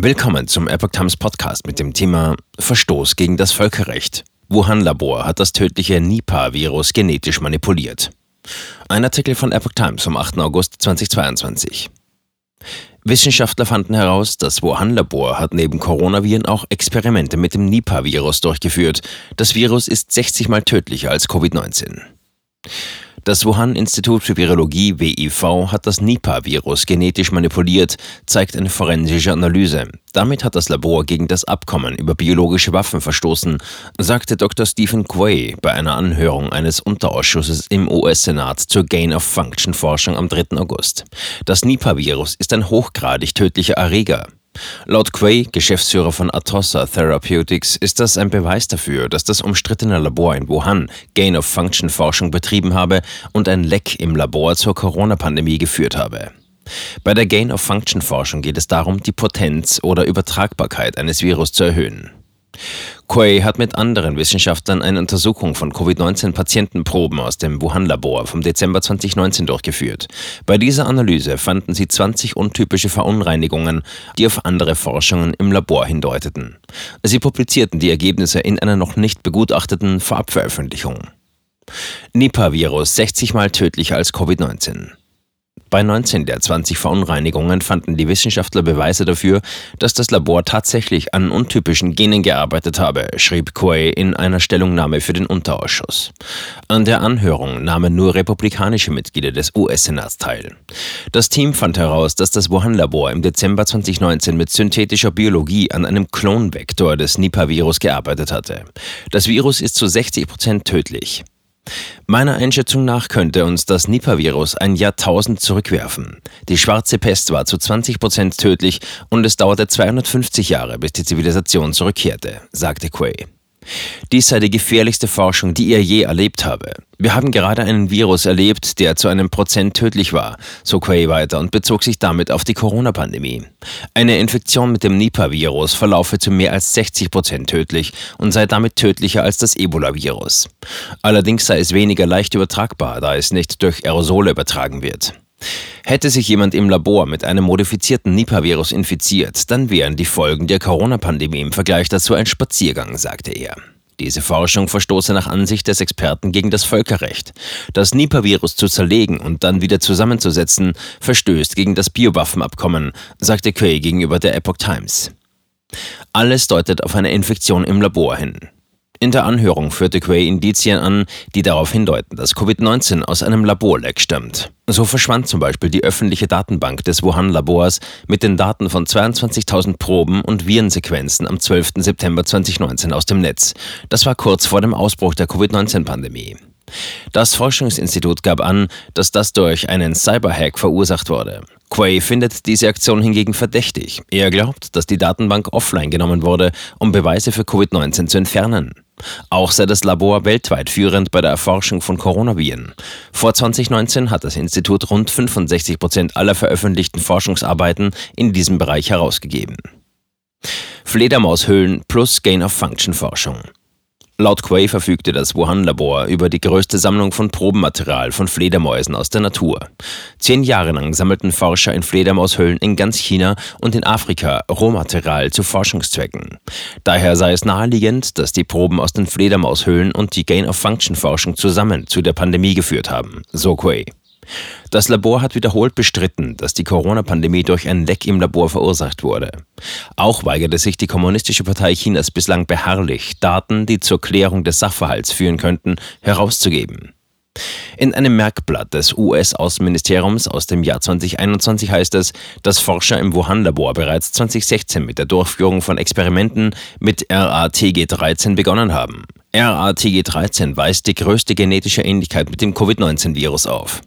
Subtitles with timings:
[0.00, 4.22] Willkommen zum Epoch Times Podcast mit dem Thema Verstoß gegen das Völkerrecht.
[4.48, 8.12] Wuhan-Labor hat das tödliche Nipah-Virus genetisch manipuliert.
[8.88, 10.38] Ein Artikel von Epoch Times vom 8.
[10.38, 11.90] August 2022.
[13.02, 19.00] Wissenschaftler fanden heraus, das Wuhan-Labor hat neben Coronaviren auch Experimente mit dem Nipah-Virus durchgeführt.
[19.34, 22.02] Das Virus ist 60 mal tödlicher als Covid-19.
[23.24, 27.96] Das Wuhan-Institut für Virologie WIV hat das Nipah-Virus genetisch manipuliert,
[28.26, 29.88] zeigt eine forensische Analyse.
[30.12, 33.58] Damit hat das Labor gegen das Abkommen über biologische Waffen verstoßen,
[33.98, 34.66] sagte Dr.
[34.66, 40.56] Stephen Quay bei einer Anhörung eines Unterausschusses im US-Senat zur Gain-of-Function-Forschung am 3.
[40.56, 41.04] August.
[41.44, 44.26] Das Nipah-Virus ist ein hochgradig tödlicher Erreger.
[44.86, 50.36] Laut Quay, Geschäftsführer von Atossa Therapeutics, ist das ein Beweis dafür, dass das umstrittene Labor
[50.36, 56.32] in Wuhan Gain-of-Function-Forschung betrieben habe und ein Leck im Labor zur Corona-Pandemie geführt habe.
[57.04, 62.10] Bei der Gain-of-Function-Forschung geht es darum, die Potenz oder Übertragbarkeit eines Virus zu erhöhen.
[63.08, 69.46] Quay hat mit anderen Wissenschaftlern eine Untersuchung von Covid-19-Patientenproben aus dem Wuhan-Labor vom Dezember 2019
[69.46, 70.08] durchgeführt.
[70.44, 73.82] Bei dieser Analyse fanden sie 20 untypische Verunreinigungen,
[74.18, 76.58] die auf andere Forschungen im Labor hindeuteten.
[77.02, 81.08] Sie publizierten die Ergebnisse in einer noch nicht begutachteten Vorabveröffentlichung.
[82.12, 84.90] Nipah-Virus 60 mal tödlicher als Covid-19.
[85.70, 89.42] Bei 19 der 20 Verunreinigungen fanden die Wissenschaftler Beweise dafür,
[89.78, 95.12] dass das Labor tatsächlich an untypischen Genen gearbeitet habe, schrieb Quay in einer Stellungnahme für
[95.12, 96.12] den Unterausschuss.
[96.68, 100.56] An der Anhörung nahmen nur republikanische Mitglieder des US-Senats teil.
[101.12, 106.10] Das Team fand heraus, dass das Wuhan-Labor im Dezember 2019 mit synthetischer Biologie an einem
[106.10, 108.64] Klonvektor des Nipah-Virus gearbeitet hatte.
[109.10, 111.24] Das Virus ist zu 60 Prozent tödlich.
[112.06, 116.18] Meiner Einschätzung nach könnte uns das Nipah-Virus ein Jahrtausend zurückwerfen.
[116.48, 121.04] Die schwarze Pest war zu 20 Prozent tödlich und es dauerte 250 Jahre, bis die
[121.04, 123.37] Zivilisation zurückkehrte, sagte Quay.
[124.12, 126.72] Dies sei die gefährlichste Forschung, die er je erlebt habe.
[126.98, 131.38] Wir haben gerade einen Virus erlebt, der zu einem Prozent tödlich war, so Quay weiter
[131.38, 133.44] und bezog sich damit auf die Corona-Pandemie.
[133.94, 138.76] Eine Infektion mit dem Nipah-Virus verlaufe zu mehr als 60 Prozent tödlich und sei damit
[138.76, 140.48] tödlicher als das Ebola-Virus.
[141.02, 145.14] Allerdings sei es weniger leicht übertragbar, da es nicht durch Aerosole übertragen wird.
[145.84, 150.58] Hätte sich jemand im Labor mit einem modifizierten Nipah-Virus infiziert, dann wären die Folgen der
[150.58, 153.56] Corona-Pandemie im Vergleich dazu ein Spaziergang, sagte er.
[154.00, 157.32] Diese Forschung verstoße nach Ansicht des Experten gegen das Völkerrecht.
[157.72, 164.20] Das Nipah-Virus zu zerlegen und dann wieder zusammenzusetzen, verstößt gegen das Biowaffenabkommen, sagte Quay gegenüber
[164.20, 165.10] der Epoch Times.
[166.12, 168.38] Alles deutet auf eine Infektion im Labor hin.
[169.00, 174.00] In der Anhörung führte Quay Indizien an, die darauf hindeuten, dass Covid-19 aus einem Laborleck
[174.00, 174.50] stammt.
[174.66, 180.22] So verschwand zum Beispiel die öffentliche Datenbank des Wuhan-Labors mit den Daten von 22.000 Proben
[180.22, 181.74] und Virensequenzen am 12.
[181.76, 183.54] September 2019 aus dem Netz.
[183.88, 186.36] Das war kurz vor dem Ausbruch der Covid-19-Pandemie.
[187.12, 191.42] Das Forschungsinstitut gab an, dass das durch einen Cyberhack verursacht wurde.
[191.70, 194.02] Quay findet diese Aktion hingegen verdächtig.
[194.10, 198.72] Er glaubt, dass die Datenbank offline genommen wurde, um Beweise für Covid-19 zu entfernen.
[199.30, 202.74] Auch sei das Labor weltweit führend bei der Erforschung von Coronaviren.
[203.12, 209.56] Vor 2019 hat das Institut rund 65 Prozent aller veröffentlichten Forschungsarbeiten in diesem Bereich herausgegeben.
[210.84, 213.42] Fledermaushöhlen plus Gain-of-Function-Forschung.
[214.20, 219.20] Laut Quay verfügte das Wuhan-Labor über die größte Sammlung von Probenmaterial von Fledermäusen aus der
[219.20, 219.60] Natur.
[220.18, 225.44] Zehn Jahre lang sammelten Forscher in Fledermaushöhlen in ganz China und in Afrika Rohmaterial zu
[225.44, 226.38] Forschungszwecken.
[226.82, 232.02] Daher sei es naheliegend, dass die Proben aus den Fledermaushöhlen und die Gain-of-Function-Forschung zusammen zu
[232.02, 233.84] der Pandemie geführt haben, so Quay.
[234.70, 239.30] Das Labor hat wiederholt bestritten, dass die Corona-Pandemie durch ein Leck im Labor verursacht wurde.
[239.96, 245.12] Auch weigerte sich die Kommunistische Partei Chinas bislang beharrlich, Daten, die zur Klärung des Sachverhalts
[245.12, 246.92] führen könnten, herauszugeben.
[247.76, 252.12] In einem Merkblatt des US-Außenministeriums aus dem Jahr 2021 heißt es,
[252.42, 259.04] dass Forscher im Wuhan-Labor bereits 2016 mit der Durchführung von Experimenten mit RATG13 begonnen haben.
[259.34, 263.82] RATG13 weist die größte genetische Ähnlichkeit mit dem Covid-19-Virus auf.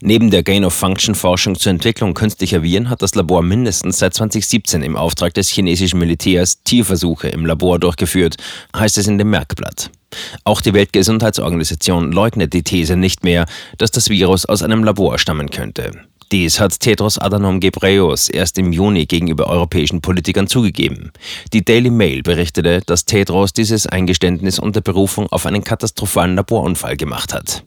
[0.00, 5.34] Neben der Gain-of-Function-Forschung zur Entwicklung künstlicher Viren hat das Labor mindestens seit 2017 im Auftrag
[5.34, 8.36] des chinesischen Militärs Tierversuche im Labor durchgeführt,
[8.76, 9.90] heißt es in dem Merkblatt.
[10.44, 13.46] Auch die Weltgesundheitsorganisation leugnet die These nicht mehr,
[13.78, 15.92] dass das Virus aus einem Labor stammen könnte.
[16.32, 21.12] Dies hat Tedros Adhanom Ghebreyesus erst im Juni gegenüber europäischen Politikern zugegeben.
[21.52, 27.34] Die Daily Mail berichtete, dass Tedros dieses Eingeständnis unter Berufung auf einen katastrophalen Laborunfall gemacht
[27.34, 27.64] hat.